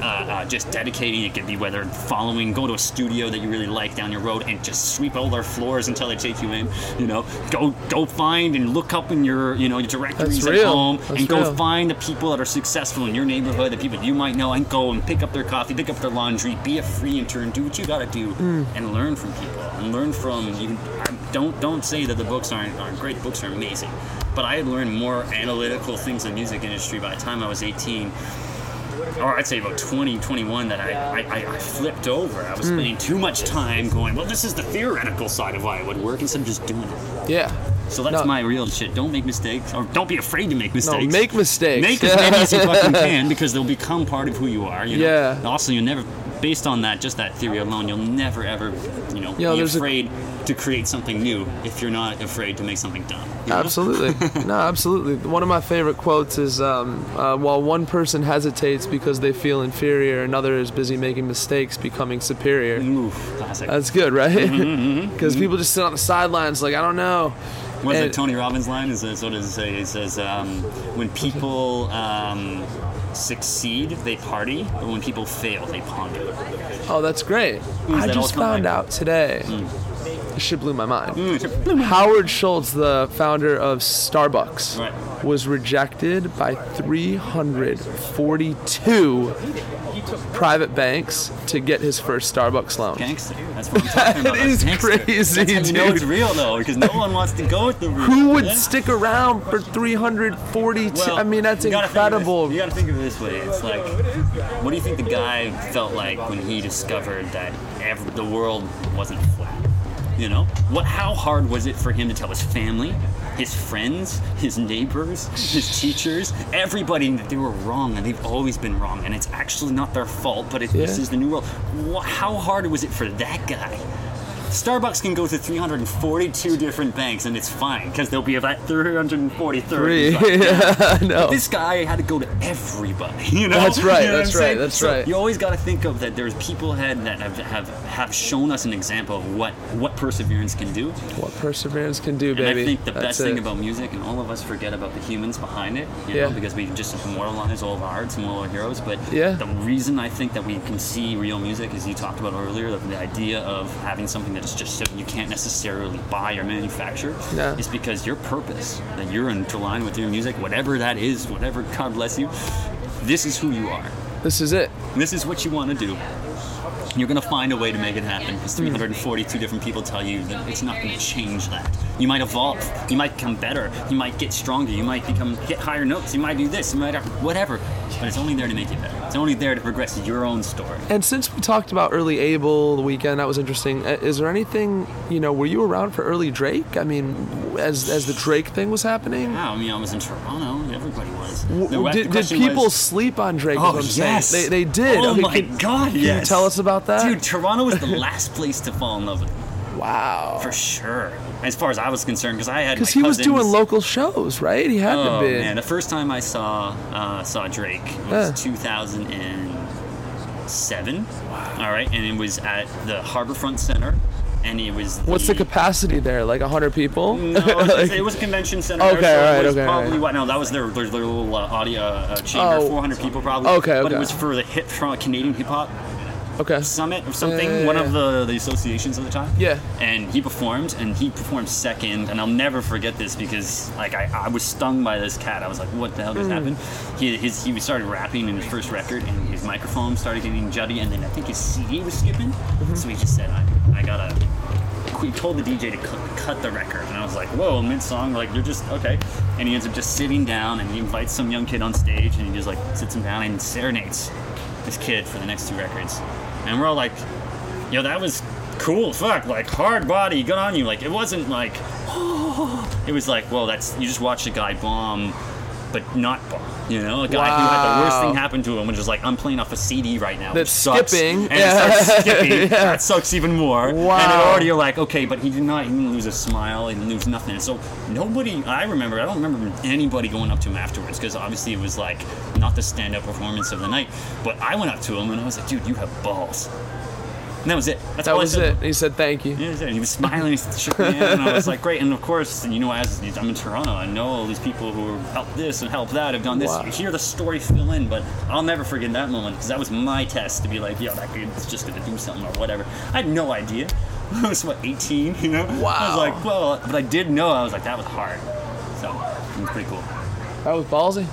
uh, 0.01 0.05
uh, 0.05 0.45
just 0.45 0.71
dedicating. 0.71 1.23
It 1.23 1.33
could 1.33 1.47
be 1.47 1.57
whether 1.57 1.83
following, 1.85 2.53
go 2.53 2.67
to 2.67 2.73
a 2.73 2.77
studio 2.77 3.29
that 3.29 3.39
you 3.39 3.49
really 3.49 3.67
like 3.67 3.95
down 3.95 4.11
your 4.11 4.21
road, 4.21 4.43
and 4.47 4.63
just 4.63 4.95
sweep 4.95 5.15
all 5.15 5.29
their 5.29 5.43
floors 5.43 5.87
until 5.87 6.07
they 6.09 6.15
take 6.15 6.41
you 6.41 6.51
in. 6.51 6.67
You 6.99 7.07
know, 7.07 7.25
go 7.51 7.71
go 7.89 8.05
find 8.05 8.55
and 8.55 8.73
look 8.73 8.93
up 8.93 9.11
in 9.11 9.23
your 9.23 9.55
you 9.55 9.69
know 9.69 9.77
your 9.77 9.87
directories 9.87 10.45
at 10.45 10.63
home, 10.63 10.97
That's 10.97 11.11
and 11.11 11.27
go 11.29 11.41
real. 11.41 11.55
find 11.55 11.89
the 11.89 11.95
people 11.95 12.31
that 12.31 12.39
are 12.39 12.45
successful 12.45 13.05
in 13.05 13.15
your 13.15 13.25
neighborhood, 13.25 13.71
the 13.71 13.77
people 13.77 14.01
you 14.03 14.13
might 14.13 14.35
know, 14.35 14.53
and 14.53 14.67
go 14.69 14.91
and 14.91 15.05
pick 15.05 15.21
up 15.23 15.31
their 15.33 15.43
coffee, 15.43 15.73
pick 15.73 15.89
up 15.89 15.97
their 15.97 16.11
laundry, 16.11 16.55
be 16.63 16.77
a 16.79 16.83
free 16.83 17.19
intern, 17.19 17.51
do 17.51 17.63
what 17.63 17.77
you 17.77 17.85
gotta 17.85 18.05
do, 18.07 18.33
Mm. 18.33 18.65
and 18.75 18.93
learn 18.93 19.15
from 19.15 19.31
people, 19.33 19.61
and 19.79 19.91
learn 19.91 20.11
from 20.13 20.47
you. 20.59 20.77
I- 21.01 21.11
Don't 21.31 21.57
don't 21.61 21.85
say 21.85 22.05
that 22.05 22.17
the 22.17 22.25
books 22.25 22.51
aren't 22.51 22.77
aren't 22.79 22.99
great. 22.99 23.15
The 23.17 23.23
books 23.23 23.41
are 23.43 23.47
amazing, 23.53 23.89
but 24.35 24.43
I 24.43 24.57
had 24.57 24.67
learned 24.67 24.93
more 24.93 25.23
analytical 25.33 25.95
things 25.95 26.25
in 26.25 26.31
the 26.31 26.35
music 26.35 26.63
industry 26.65 26.99
by 26.99 27.15
the 27.15 27.21
time 27.21 27.41
I 27.41 27.47
was 27.47 27.63
18. 27.63 28.11
Or 29.19 29.37
I'd 29.37 29.47
say 29.47 29.59
about 29.59 29.77
20, 29.77 30.17
21 30.19 30.67
that 30.69 30.79
I, 30.79 31.21
I, 31.21 31.53
I- 31.55 31.57
flipped 31.59 32.07
over. 32.07 32.41
I 32.43 32.53
was 32.55 32.65
Mm. 32.67 32.73
spending 32.75 32.97
too 32.97 33.17
much 33.17 33.41
time 33.43 33.89
going, 33.89 34.15
well, 34.15 34.25
this 34.25 34.43
is 34.43 34.53
the 34.53 34.63
theoretical 34.63 35.27
side 35.29 35.55
of 35.55 35.63
why 35.63 35.77
it 35.79 35.85
would 35.85 35.97
work 35.97 36.21
instead 36.21 36.41
of 36.41 36.47
just 36.47 36.65
doing 36.65 36.83
it. 36.83 37.29
yeah 37.29 37.51
So 37.89 38.03
that's 38.03 38.13
No. 38.21 38.25
my 38.25 38.39
real 38.39 38.67
shit. 38.67 38.93
Don't 38.95 39.11
make 39.11 39.25
mistakes, 39.25 39.73
or 39.73 39.83
don't 39.93 40.07
be 40.07 40.17
afraid 40.17 40.49
to 40.49 40.55
make 40.55 40.71
no 40.71 40.75
mistakes. 40.75 41.11
make 41.13 41.33
mistakes 41.33 41.81
Make 41.87 42.03
as 42.03 42.15
many 42.15 42.37
as 42.37 42.53
you 42.53 42.59
fucking 42.71 42.93
can 42.93 43.27
because 43.27 43.51
they'll 43.53 43.63
become 43.65 44.05
part 44.05 44.29
of 44.29 44.37
who 44.37 44.47
you 44.47 44.65
are. 44.65 44.85
You 44.85 44.97
know? 44.97 45.05
Yeah. 45.05 45.35
And 45.37 45.45
Also, 45.45 45.71
you 45.73 45.81
never, 45.81 46.03
based 46.41 46.65
on 46.67 46.81
that, 46.83 47.01
just 47.01 47.17
that 47.17 47.35
theory 47.35 47.57
alone, 47.57 47.87
you'll 47.89 47.97
never 47.97 48.45
ever, 48.45 48.71
you 49.13 49.19
know, 49.19 49.35
Yeah, 49.37 49.51
be 49.51 49.57
there's 49.57 49.75
a- 49.75 49.79
afraid 49.79 50.09
to 50.45 50.53
create 50.53 50.87
something 50.87 51.21
new 51.21 51.45
if 51.63 51.81
you're 51.81 51.91
not 51.91 52.21
afraid 52.21 52.57
to 52.57 52.63
make 52.63 52.77
something 52.77 53.03
dumb. 53.03 53.27
you 53.45 53.49
know? 53.49 53.55
Absolutely. 53.57 54.11
No, 54.45 54.55
absolutely. 54.55 55.15
One 55.29 55.43
of 55.43 55.49
my 55.49 55.61
favorite 55.61 55.97
quotes 55.97 56.37
is 56.37 56.59
um, 56.59 57.05
uh, 57.15 57.37
while 57.37 57.61
one 57.61 57.85
person 57.85 58.23
hesitates 58.23 58.85
because 58.87 59.19
they 59.19 59.33
feel 59.33 59.61
inferior, 59.61 60.23
another 60.23 60.57
is 60.57 60.71
busy 60.71 60.97
making 60.97 61.27
mistakes, 61.27 61.77
becoming 61.77 62.21
superior. 62.21 62.77
Ooh, 62.81 63.11
classic. 63.11 63.69
That's 63.69 63.91
good, 63.91 64.13
right? 64.13 64.31
Mm-hmm, 64.49 65.11
Because 65.13 65.35
people 65.35 65.57
just 65.57 65.73
sit 65.73 65.83
on 65.83 65.91
the 65.91 65.97
sidelines 65.97 66.61
like, 66.63 66.73
I 66.75 66.81
don't 66.81 66.95
know. 66.95 67.29
What's 67.83 67.97
and- 67.99 68.09
that 68.09 68.13
Tony 68.13 68.35
Robbins 68.35 68.67
line? 68.67 68.89
Is 68.89 69.03
what 69.03 69.31
does 69.31 69.45
it 69.47 69.51
say? 69.51 69.75
It 69.75 69.87
says, 69.87 70.17
um, 70.19 70.61
when 70.97 71.09
people 71.09 71.89
um, 71.91 72.65
succeed, 73.13 73.91
they 74.03 74.15
party, 74.17 74.63
but 74.63 74.87
when 74.87 75.01
people 75.01 75.25
fail, 75.25 75.65
they 75.65 75.81
ponder. 75.81 76.35
Oh, 76.89 77.01
that's 77.01 77.23
great. 77.23 77.61
I 77.89 78.07
that 78.07 78.13
just 78.13 78.35
found 78.35 78.65
out 78.65 78.89
today. 78.91 79.43
This 79.45 79.90
shit 80.39 80.59
blew 80.59 80.73
my 80.73 80.85
mind. 80.85 81.15
Mm. 81.15 81.81
Howard 81.81 82.29
Schultz, 82.29 82.71
the 82.71 83.07
founder 83.13 83.55
of 83.57 83.79
Starbucks, 83.79 84.77
Right. 84.79 84.93
was 85.23 85.47
rejected 85.47 86.35
by 86.37 86.55
342 86.55 89.33
private 90.33 90.73
banks 90.73 91.31
to 91.47 91.59
get 91.59 91.81
his 91.81 91.99
first 91.99 92.33
Starbucks 92.33 92.79
loan. 92.79 92.97
Gangster. 92.97 93.35
That's 93.53 93.69
what 93.71 93.81
I'm 93.83 93.87
talking 93.89 94.21
about. 94.25 94.35
That 94.37 94.47
is 94.47 94.63
gangster. 94.63 94.97
crazy, 94.97 95.43
That's 95.43 95.51
how 95.51 95.59
you 95.67 95.73
know 95.73 95.87
it's 95.93 96.03
real 96.03 96.33
though, 96.33 96.57
because 96.57 96.77
no 96.77 96.87
one 96.87 97.13
wants 97.13 97.33
to 97.33 97.45
go 97.45 97.67
with 97.67 97.79
the. 97.79 97.89
Who 97.89 98.29
would 98.29 98.45
Yeah. 98.45 98.55
stick 98.55 98.89
around 98.89 99.41
for 99.43 99.59
342? 99.61 100.93
Well, 100.95 101.17
I 101.17 101.23
mean, 101.23 101.43
that's 101.43 101.63
you 101.65 101.69
gotta 101.71 101.87
think 101.87 101.97
of 101.97 102.05
incredible. 102.13 102.47
this- 102.47 102.55
You 102.55 102.61
gotta 102.61 102.71
think 102.75 102.89
of 102.89 102.97
it 102.97 103.01
this 103.01 103.19
way. 103.19 103.35
It's 103.37 103.63
like, 103.63 103.83
what 104.63 104.69
do 104.71 104.75
you 104.75 104.81
think 104.81 104.97
the 104.97 105.03
guy 105.03 105.51
felt 105.71 105.93
like 105.93 106.17
when 106.29 106.39
he 106.39 106.61
discovered 106.61 107.31
that 107.31 107.51
the 108.15 108.23
world 108.25 108.63
wasn't 108.95 109.19
flat? 109.37 109.53
You 110.17 110.29
know, 110.29 110.43
what? 110.69 110.85
How 110.85 111.13
hard 111.13 111.49
was 111.49 111.65
it 111.65 111.75
for 111.75 111.91
him 111.91 112.07
to 112.09 112.13
tell 112.13 112.27
his 112.27 112.41
family, 112.41 112.93
his 113.37 113.55
friends, 113.55 114.19
his 114.37 114.57
neighbors, 114.57 115.27
his 115.51 115.79
teachers, 115.81 116.33
everybody 116.53 117.09
that 117.15 117.29
they 117.29 117.37
were 117.37 117.49
wrong 117.49 117.97
and 117.97 118.05
they've 118.05 118.23
always 118.25 118.57
been 118.57 118.79
wrong 118.79 119.03
and 119.05 119.15
it's 119.15 119.29
actually 119.31 119.73
not 119.73 119.93
their 119.93 120.05
fault, 120.05 120.47
but 120.51 120.61
it, 120.61 120.71
this 120.71 120.97
is 120.97 121.09
the 121.09 121.17
new 121.17 121.29
world. 121.29 121.45
How 122.03 122.35
hard 122.35 122.67
was 122.67 122.83
it 122.83 122.91
for 122.91 123.07
that 123.07 123.47
guy? 123.47 123.79
Starbucks 124.51 125.01
can 125.01 125.13
go 125.13 125.25
to 125.27 125.37
342 125.37 126.57
different 126.57 126.95
banks 126.95 127.25
and 127.25 127.37
it's 127.37 127.49
fine 127.49 127.89
because 127.89 128.09
they'll 128.09 128.21
be 128.21 128.35
about 128.35 128.59
343. 128.67 129.61
Three. 129.61 130.11
Yeah. 130.41 130.97
no. 131.01 131.29
This 131.29 131.47
guy 131.47 131.83
had 131.85 131.97
to 131.97 132.03
go 132.03 132.19
to 132.19 132.27
everybody, 132.41 133.25
you 133.29 133.47
know. 133.47 133.57
That's 133.59 133.81
right, 133.81 134.03
You 134.03 134.07
know 134.09 134.17
that's 134.17 134.35
right, 134.35 134.41
saying? 134.41 134.57
that's 134.59 134.75
So 134.75 134.91
right. 134.91 135.07
You 135.07 135.15
always 135.15 135.37
got 135.37 135.51
to 135.51 135.57
think 135.57 135.85
of 135.85 135.99
that. 136.01 136.15
There's 136.15 136.33
people 136.35 136.73
had 136.73 137.03
that 137.05 137.19
have, 137.19 137.37
have 137.37 137.69
have 137.85 138.13
shown 138.13 138.51
us 138.51 138.65
an 138.65 138.73
example 138.73 139.17
of 139.17 139.35
what 139.35 139.53
what 139.79 139.95
perseverance 139.95 140.53
can 140.55 140.71
do. 140.73 140.91
what 141.21 141.33
perseverance 141.35 141.99
can 141.99 142.17
do, 142.17 142.29
And 142.29 142.37
baby. 142.39 142.61
I 142.61 142.65
think 142.65 142.83
the 142.85 142.91
That's 142.91 143.05
best 143.05 143.21
thing 143.21 143.37
it. 143.37 143.41
about 143.41 143.57
music, 143.57 143.93
and 143.93 144.03
all 144.03 144.19
of 144.19 144.29
us 144.29 144.41
forget 144.43 144.73
about 144.73 144.93
the 144.93 144.99
humans 145.01 145.37
behind 145.37 145.77
it, 145.77 145.87
you 146.07 146.15
Yeah. 146.15 146.27
know, 146.27 146.31
because 146.35 146.53
we 146.55 146.65
just 146.67 146.93
immortalize 147.05 147.63
all 147.63 147.75
of 147.75 147.83
our 147.83 147.91
arts 148.01 148.17
and 148.17 148.25
all 148.25 148.39
our 148.43 148.49
heroes. 148.49 148.81
But 148.81 148.99
Yeah. 149.13 149.31
the 149.31 149.45
reason 149.47 149.97
I 149.99 150.09
think 150.09 150.33
that 150.33 150.43
we 150.45 150.55
can 150.59 150.77
see 150.79 151.15
real 151.15 151.39
music, 151.39 151.73
as 151.73 151.87
you 151.87 151.93
talked 151.93 152.19
about 152.19 152.33
earlier, 152.33 152.71
the, 152.71 152.77
the 152.77 152.97
idea 152.99 153.39
of 153.41 153.69
having 153.81 154.07
something 154.07 154.33
that 154.33 154.40
is 154.43 154.55
just 154.55 154.77
so 154.77 154.85
you 154.95 155.05
can't 155.05 155.29
necessarily 155.29 155.99
buy 156.09 156.35
or 156.35 156.43
manufacture, 156.43 157.15
Yeah. 157.35 157.55
is 157.57 157.67
because 157.67 158.05
your 158.05 158.15
purpose, 158.17 158.81
that 158.97 159.11
you're 159.11 159.29
in 159.29 159.45
line 159.49 159.85
with 159.85 159.97
your 159.97 160.09
music, 160.09 160.35
whatever 160.37 160.77
that 160.77 160.97
is, 160.97 161.27
whatever 161.27 161.61
God 161.77 161.93
bless 161.93 162.17
you, 162.19 162.29
this 163.03 163.25
is 163.25 163.37
who 163.37 163.51
you 163.51 163.69
are. 163.69 163.85
This 164.23 164.39
is 164.41 164.53
it. 164.53 164.69
This 164.95 165.13
is 165.13 165.25
what 165.25 165.43
you 165.45 165.51
want 165.51 165.71
to 165.71 165.75
do. 165.87 165.97
You're 166.95 167.07
gonna 167.07 167.21
find 167.21 167.53
a 167.53 167.57
way 167.57 167.71
to 167.71 167.77
make 167.77 167.95
it 167.95 168.03
happen 168.03 168.35
because 168.35 168.57
Hmm. 168.57 168.65
342 168.67 169.39
different 169.39 169.63
people 169.63 169.81
tell 169.81 170.03
you 170.05 170.23
that 170.25 170.47
it's 170.47 170.61
not 170.61 170.75
gonna 170.81 170.97
change 170.97 171.47
that. 171.49 171.67
You 171.97 172.07
might 172.07 172.21
evolve. 172.21 172.59
You 172.89 172.97
might 172.97 173.15
become 173.15 173.35
better. 173.35 173.71
You 173.89 173.95
might 173.95 174.17
get 174.19 174.33
stronger. 174.33 174.71
You 174.71 174.83
might 174.83 175.07
become 175.07 175.37
hit 175.37 175.57
higher 175.57 175.85
notes. 175.85 176.13
You 176.13 176.19
might 176.19 176.37
do 176.37 176.47
this. 176.49 176.73
You 176.73 176.79
might 176.81 176.93
have 176.93 177.05
whatever. 177.23 177.59
But 177.99 178.09
it's 178.09 178.17
only 178.17 178.35
there 178.35 178.47
to 178.47 178.53
make 178.53 178.69
you 178.69 178.75
better. 178.77 178.90
It's 179.11 179.17
only 179.17 179.33
there 179.33 179.55
to 179.55 179.59
progress 179.59 179.99
your 180.07 180.23
own 180.23 180.41
story. 180.41 180.79
And 180.89 181.03
since 181.03 181.33
we 181.35 181.41
talked 181.41 181.73
about 181.73 181.91
early 181.91 182.17
Abel 182.19 182.77
the 182.77 182.81
Weeknd, 182.81 183.17
that 183.17 183.27
was 183.27 183.37
interesting. 183.37 183.85
uh, 183.85 183.97
Is 184.01 184.19
there 184.19 184.29
anything, 184.29 184.87
you 185.09 185.19
know, 185.19 185.33
were 185.33 185.45
you 185.45 185.61
around 185.65 185.91
for 185.91 186.01
early 186.05 186.31
Drake? 186.31 186.77
I 186.77 186.85
mean, 186.85 187.27
as 187.59 187.89
as 187.89 188.05
the 188.05 188.13
Drake 188.13 188.47
thing 188.47 188.71
was 188.71 188.83
happening? 188.83 189.33
Wow, 189.33 189.55
I 189.55 189.57
mean, 189.57 189.69
I 189.69 189.77
was 189.77 189.91
in 189.91 189.99
Toronto. 189.99 190.73
Everybody 190.73 191.09
was. 191.11 191.45
The 191.45 191.89
did, 191.91 192.11
the 192.13 192.23
did 192.23 192.29
people 192.39 192.63
was- 192.63 192.73
sleep 192.73 193.19
on 193.19 193.35
Drake? 193.35 193.59
Oh 193.59 193.73
what 193.73 193.75
I'm 193.75 193.81
saying. 193.83 194.13
yes, 194.13 194.31
they, 194.31 194.47
they 194.47 194.63
did. 194.63 194.99
Oh 194.99 195.11
Okay, 195.11 195.21
my 195.21 195.41
can, 195.41 195.57
god, 195.57 195.91
Can 195.91 195.99
yes. 195.99 196.21
you 196.21 196.25
tell 196.27 196.45
us 196.45 196.57
about 196.57 196.85
that? 196.85 197.03
Dude, 197.03 197.21
Toronto 197.21 197.65
was 197.65 197.79
the 197.81 197.87
last 198.07 198.31
place 198.33 198.61
to 198.61 198.71
fall 198.71 198.97
in 198.97 199.05
love 199.05 199.19
with. 199.19 199.31
Wow. 199.77 200.39
For 200.41 200.51
sure. 200.51 201.11
As 201.43 201.55
far 201.55 201.69
as 201.71 201.77
I 201.77 201.89
was 201.89 202.03
concerned, 202.05 202.37
because 202.37 202.49
I 202.49 202.61
had 202.61 202.75
Because 202.75 202.89
he 202.93 203.01
was 203.03 203.17
doing 203.17 203.45
local 203.47 203.81
shows, 203.81 204.41
right? 204.41 204.69
He 204.69 204.77
had 204.77 204.97
Oh 204.97 205.21
to 205.21 205.25
be. 205.27 205.33
man, 205.39 205.55
the 205.55 205.61
first 205.61 205.89
time 205.89 206.11
I 206.11 206.19
saw 206.19 206.75
uh, 206.91 207.23
saw 207.23 207.47
Drake 207.47 207.83
was 208.09 208.29
Yeah. 208.29 208.31
2007. 208.33 211.05
All 211.57 211.71
right, 211.71 211.87
and 211.91 212.05
it 212.05 212.15
was 212.17 212.37
at 212.39 212.65
the 212.85 212.99
Harborfront 213.03 213.59
Center, 213.59 213.95
and 214.43 214.59
it 214.59 214.71
was. 214.73 214.99
What's 215.05 215.27
the 215.27 215.35
capacity 215.35 215.99
there? 215.99 216.25
Like 216.25 216.41
100 216.41 216.73
people? 216.73 217.15
No, 217.17 217.39
it 217.39 217.55
was, 217.55 217.91
it 217.91 218.03
was 218.03 218.15
a 218.15 218.19
convention 218.19 218.61
center. 218.61 218.83
Okay, 218.85 218.99
there, 219.01 219.15
so 219.15 219.19
alright, 219.27 219.43
it 219.43 219.47
was 219.47 219.55
okay, 219.57 219.65
Probably 219.65 219.85
alright. 219.87 220.01
what? 220.01 220.13
No, 220.13 220.25
that 220.25 220.37
was 220.39 220.51
their 220.51 220.67
their, 220.67 220.87
their 220.89 221.05
little 221.05 221.33
uh, 221.35 221.39
audio 221.47 221.81
uh, 221.81 222.15
chamber, 222.17 222.57
Oh. 222.57 222.67
400 222.69 222.99
people 222.99 223.21
probably. 223.21 223.49
Okay, 223.51 223.79
But 223.81 223.91
it 223.93 223.99
was 223.99 224.11
for 224.11 224.35
the 224.35 224.43
hip 224.43 224.65
from 224.67 224.97
Canadian 224.97 225.33
hip 225.35 225.47
hop 225.47 225.69
okay. 226.41 226.61
summit 226.61 227.07
or 227.07 227.13
something. 227.13 227.49
Yeah, 227.49 227.59
yeah, 227.61 227.65
one 227.65 227.77
of 227.77 227.91
the 227.91 228.25
the 228.25 228.35
associations 228.35 228.97
of 228.97 229.05
the 229.05 229.09
time. 229.11 229.33
Yeah. 229.37 229.59
And 229.79 230.09
he 230.11 230.21
performed, 230.21 230.75
and 230.79 230.95
he 230.95 231.09
performed 231.09 231.49
second, 231.49 232.09
and 232.09 232.19
I'll 232.19 232.27
never 232.27 232.61
forget 232.61 232.97
this 232.97 233.15
because 233.15 233.71
like 233.77 233.93
I, 233.95 234.09
I 234.13 234.27
was 234.27 234.43
stung 234.43 234.83
by 234.83 234.99
this 234.99 235.17
cat. 235.17 235.41
I 235.43 235.47
was 235.47 235.59
like, 235.59 235.69
what 235.69 235.95
the 235.95 236.03
hell 236.03 236.13
just 236.13 236.27
Hmm. 236.27 236.33
happened? 236.33 236.57
He 236.99 237.17
his 237.17 237.43
he 237.43 237.59
started 237.59 237.85
rapping 237.85 238.29
in 238.29 238.35
his 238.35 238.45
first 238.45 238.71
record, 238.71 239.03
and 239.03 239.29
his 239.29 239.43
microphone 239.43 239.95
started 239.97 240.23
getting 240.23 240.51
juddy, 240.51 240.79
and 240.79 240.91
then 240.91 241.03
I 241.03 241.07
think 241.09 241.27
his 241.27 241.37
CD 241.37 241.81
was 241.81 241.93
skipping. 241.97 242.31
Mm-hmm. 242.31 242.75
So 242.75 242.87
he 242.89 242.95
just 242.95 243.15
said, 243.15 243.29
I, 243.29 243.45
I 243.75 243.81
gotta. 243.83 244.13
He 245.01 245.09
told 245.11 245.37
the 245.37 245.41
DJ 245.43 245.71
to 245.71 245.77
cut, 245.77 245.99
cut 246.17 246.41
the 246.43 246.51
record, 246.51 246.81
and 246.83 246.95
I 246.95 247.03
was 247.03 247.15
like, 247.15 247.27
"Whoa!" 247.29 247.61
Mid 247.61 247.81
song, 247.81 248.13
like 248.13 248.31
you're 248.33 248.43
just 248.43 248.67
okay. 248.69 248.99
And 249.39 249.47
he 249.47 249.55
ends 249.55 249.65
up 249.65 249.73
just 249.73 249.95
sitting 249.95 250.25
down, 250.25 250.59
and 250.59 250.69
he 250.69 250.79
invites 250.79 251.11
some 251.11 251.31
young 251.31 251.45
kid 251.47 251.61
on 251.63 251.73
stage, 251.73 252.15
and 252.17 252.27
he 252.27 252.33
just 252.33 252.47
like 252.47 252.59
sits 252.75 252.93
him 252.95 253.01
down 253.01 253.23
and 253.23 253.41
serenades 253.41 254.11
this 254.65 254.77
kid 254.77 255.07
for 255.07 255.17
the 255.17 255.25
next 255.25 255.49
two 255.49 255.55
records. 255.55 255.99
And 256.45 256.59
we're 256.59 256.67
all 256.67 256.75
like, 256.75 256.93
"Yo, 257.71 257.81
that 257.81 257.99
was 257.99 258.21
cool. 258.59 258.93
Fuck, 258.93 259.25
like 259.25 259.47
hard 259.47 259.87
body, 259.87 260.23
good 260.23 260.37
on 260.37 260.55
you." 260.55 260.65
Like 260.65 260.83
it 260.83 260.91
wasn't 260.91 261.29
like, 261.29 261.53
it 262.87 262.91
was 262.91 263.07
like, 263.07 263.31
"Well, 263.31 263.45
that's 263.45 263.75
you 263.79 263.87
just 263.87 264.01
watched 264.01 264.27
a 264.27 264.31
guy 264.31 264.53
bomb, 264.53 265.13
but 265.71 265.95
not 265.95 266.19
bomb." 266.29 266.50
You 266.69 266.81
know, 266.81 267.03
a 267.03 267.07
guy 267.07 267.25
who 267.25 267.47
had 267.47 267.79
the 267.79 267.83
worst 267.83 268.01
thing 268.01 268.15
happen 268.15 268.43
to 268.43 268.57
him, 268.59 268.67
which 268.67 268.77
is 268.77 268.87
like, 268.87 269.03
"I'm 269.03 269.17
playing 269.17 269.39
off 269.39 269.51
a 269.51 269.57
CD 269.57 269.97
right 269.97 270.17
now." 270.19 270.33
That's 270.33 270.51
skipping. 270.51 271.23
and 271.27 271.31
Yeah. 271.39 271.67
it 271.67 271.83
starts 271.83 271.99
skipping. 272.01 272.31
Yeah. 272.31 272.47
That 272.47 272.81
sucks 272.81 273.13
even 273.13 273.33
more. 273.35 273.73
Wow. 273.73 273.97
And 273.97 274.11
already 274.11 274.45
you're 274.45 274.55
like, 274.55 274.77
okay, 274.77 275.05
but 275.05 275.19
he 275.19 275.29
did 275.29 275.43
not 275.43 275.65
even 275.65 275.91
lose 275.91 276.05
a 276.05 276.11
smile. 276.11 276.67
He 276.69 276.75
didn't 276.75 276.89
lose 276.89 277.07
nothing. 277.07 277.39
So 277.39 277.59
nobody, 277.89 278.41
I 278.45 278.63
remember, 278.63 279.01
I 279.01 279.05
don't 279.05 279.21
remember 279.21 279.51
anybody 279.65 280.07
going 280.07 280.31
up 280.31 280.39
to 280.41 280.49
him 280.49 280.55
afterwards 280.57 280.97
because 280.99 281.15
obviously 281.15 281.53
it 281.53 281.59
was 281.59 281.77
like 281.77 281.99
not 282.37 282.55
the 282.55 282.61
stand-up 282.61 283.03
performance 283.03 283.51
of 283.51 283.59
the 283.59 283.67
night. 283.67 283.89
But 284.23 284.39
I 284.39 284.55
went 284.55 284.71
up 284.71 284.79
to 284.81 284.95
him 284.97 285.11
and 285.11 285.19
I 285.19 285.25
was 285.25 285.37
like, 285.37 285.47
dude, 285.47 285.65
you 285.67 285.73
have 285.75 285.89
balls. 286.03 286.47
And 287.41 287.49
that 287.49 287.55
was 287.55 287.67
it. 287.67 287.79
That's 287.95 288.05
That 288.05 288.09
all 288.09 288.19
I 288.19 288.23
was 288.23 288.35
it. 288.35 288.61
He 288.61 288.71
said 288.71 288.93
thank 288.93 289.25
you. 289.25 289.35
Yeah, 289.35 289.67
he 289.67 289.79
was 289.79 289.89
smiling, 289.89 290.31
he 290.33 290.37
shook 290.37 290.77
my 290.77 290.91
hand, 290.91 291.19
and 291.19 291.21
I 291.23 291.33
was 291.33 291.47
like, 291.47 291.61
great. 291.61 291.81
And 291.81 291.91
of 291.91 291.99
course, 292.01 292.45
you 292.45 292.59
know, 292.59 292.71
as 292.71 293.01
I'm 293.17 293.29
in 293.29 293.35
Toronto, 293.35 293.71
I 293.71 293.87
know 293.87 294.05
all 294.05 294.27
these 294.27 294.39
people 294.39 294.71
who 294.71 294.97
helped 295.09 295.35
this 295.35 295.63
and 295.63 295.71
helped 295.71 295.93
that, 295.93 296.13
have 296.13 296.23
done 296.23 296.37
this. 296.37 296.49
Wow. 296.49 296.65
You 296.65 296.71
hear 296.71 296.91
the 296.91 296.99
story 296.99 297.39
fill 297.39 297.71
in, 297.71 297.87
but 297.87 298.03
I'll 298.29 298.43
never 298.43 298.63
forget 298.63 298.93
that 298.93 299.09
moment 299.09 299.37
because 299.37 299.47
that 299.47 299.57
was 299.57 299.71
my 299.71 300.05
test 300.05 300.43
to 300.43 300.49
be 300.49 300.59
like, 300.59 300.79
yo, 300.79 300.93
that 300.93 301.11
kid's 301.13 301.49
just 301.49 301.67
gonna 301.67 301.83
do 301.83 301.97
something 301.97 302.25
or 302.25 302.39
whatever. 302.39 302.63
I 302.93 303.01
had 303.01 303.07
no 303.07 303.31
idea. 303.31 303.67
I 304.13 304.29
was 304.29 304.43
what 304.45 304.57
18, 304.63 305.15
you 305.21 305.29
know? 305.29 305.45
Wow. 305.61 305.75
I 305.79 305.87
was 305.89 305.97
like, 305.97 306.25
well, 306.25 306.61
but 306.65 306.75
I 306.75 306.81
did 306.81 307.09
know. 307.09 307.29
I 307.29 307.43
was 307.43 307.53
like, 307.53 307.63
that 307.63 307.77
was 307.77 307.87
hard. 307.87 308.19
So 308.81 308.89
it 308.89 309.41
was 309.41 309.49
pretty 309.49 309.67
cool. 309.69 309.81
That 310.43 310.53
was 310.53 310.65
ballsy. 310.65 311.07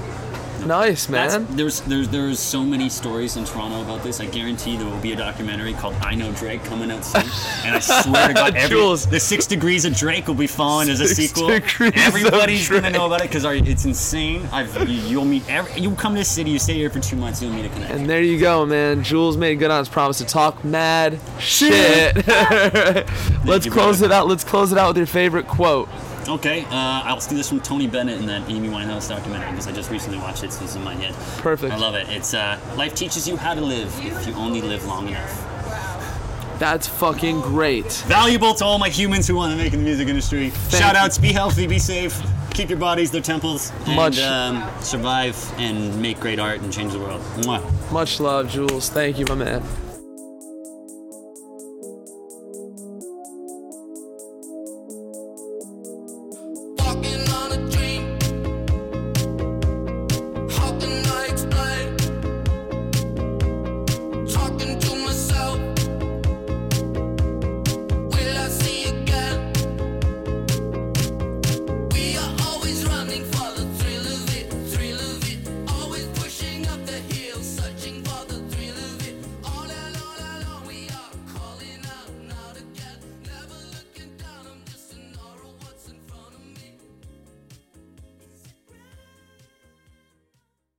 Nice, 0.67 1.07
That's, 1.07 1.35
man. 1.39 1.57
there's 1.57 1.81
there's 1.83 2.09
there's 2.09 2.39
so 2.39 2.63
many 2.63 2.89
stories 2.89 3.37
in 3.37 3.45
Toronto 3.45 3.83
about 3.83 4.03
this. 4.03 4.21
I 4.21 4.27
guarantee 4.27 4.77
there 4.77 4.87
will 4.87 5.01
be 5.01 5.13
a 5.13 5.17
documentary 5.17 5.73
called 5.75 5.95
"I 6.01 6.15
Know 6.15 6.33
Drake" 6.33 6.65
coming 6.65 6.91
out 6.91 7.05
soon, 7.05 7.23
and 7.65 7.77
I 7.77 7.79
swear 7.79 8.29
to 8.29 8.35
God, 8.35 8.55
every, 8.57 8.77
Jules. 8.77 9.07
the 9.07 9.21
Six 9.21 9.47
Degrees 9.47 9.85
of 9.85 9.95
Drake 9.95 10.27
will 10.27 10.35
be 10.35 10.47
following 10.47 10.89
as 10.89 11.01
a 11.01 11.09
Six 11.09 11.33
sequel. 11.33 11.51
Everybody's 11.51 12.69
gonna 12.69 12.91
know 12.91 13.07
about 13.07 13.21
it 13.21 13.31
because 13.31 13.45
it's 13.45 13.85
insane. 13.85 14.47
I've 14.53 14.89
you, 14.89 14.97
you'll 15.03 15.25
meet 15.25 15.49
every 15.49 15.81
you 15.81 15.95
come 15.95 16.15
to 16.15 16.21
the 16.21 16.25
city, 16.25 16.51
you 16.51 16.59
stay 16.59 16.75
here 16.75 16.91
for 16.91 17.01
two 17.01 17.17
months, 17.17 17.43
you'll 17.43 17.53
meet 17.53 17.67
a 17.67 17.69
connect. 17.69 17.93
And 17.93 18.09
there 18.09 18.23
you 18.23 18.39
go, 18.39 18.67
man. 18.67 19.03
Jules 19.03 19.37
made 19.37 19.59
good 19.59 19.71
on 19.71 19.79
his 19.81 19.89
promise 19.89 20.19
to 20.19 20.25
talk 20.25 20.65
mad 20.65 21.19
shit. 21.39 22.17
Let's 23.45 23.69
close 23.69 24.03
it 24.03 24.13
out. 24.13 24.29
Let's 24.29 24.45
close 24.45 24.73
it 24.73 24.79
out 24.79 24.89
with 24.89 24.97
your 24.99 25.07
favorite 25.07 25.47
quote. 25.47 25.89
Okay, 26.29 26.65
uh, 26.67 26.69
I'll 27.05 27.19
do 27.21 27.37
this 27.37 27.49
from 27.49 27.61
Tony 27.61 27.87
Bennett 27.87 28.19
in 28.19 28.27
that 28.27 28.49
Amy 28.51 28.69
Winehouse 28.69 29.09
documentary 29.09 29.51
because 29.51 29.67
I 29.67 29.73
just 29.73 29.91
recently 29.91 30.19
watched 30.19 30.45
it, 30.45 30.53
so 30.53 30.63
it's 30.65 30.75
in 30.75 30.85
my 30.85 30.95
head. 30.95 31.15
Perfect. 31.39 31.73
I 31.73 31.79
love 31.79 31.95
it. 31.95 32.07
It's 32.11 32.35
uh, 32.35 32.61
life 32.77 32.95
teaches 32.95 33.27
you 33.27 33.37
how 33.39 33.55
to 33.55 33.63
live 33.63 33.91
if 34.05 34.27
you 34.27 34.35
only 34.35 34.61
live 34.61 34.85
long 34.85 35.09
enough. 35.09 35.45
That's 36.59 36.87
fucking 36.87 37.41
great. 37.41 37.93
valuable 38.07 38.53
to 38.55 38.65
all 38.65 38.79
my 38.79 38.91
humans 38.91 39.27
who 39.27 39.37
want 39.37 39.53
to 39.53 39.57
make 39.57 39.73
in 39.73 39.79
the 39.79 39.85
music 39.85 40.09
industry. 40.09 40.51
Shout 40.69 40.97
outs, 40.97 41.17
be 41.17 41.33
healthy, 41.33 41.67
be 41.67 41.79
safe, 41.79 42.21
keep 42.51 42.69
your 42.69 42.79
bodies, 42.79 43.11
their 43.11 43.23
temples, 43.23 43.73
and 43.87 43.97
Much- 43.97 44.21
um, 44.21 44.69
survive 44.81 45.37
and 45.57 46.03
make 46.03 46.21
great 46.21 46.39
art 46.39 46.61
and 46.61 46.71
change 46.71 46.93
the 46.93 46.99
world. 46.99 47.23
Mwah. 47.37 47.91
Much 47.91 48.21
love, 48.21 48.51
Jules. 48.51 48.91
Thank 48.91 49.19
you, 49.19 49.25
my 49.27 49.35
man. 49.35 49.63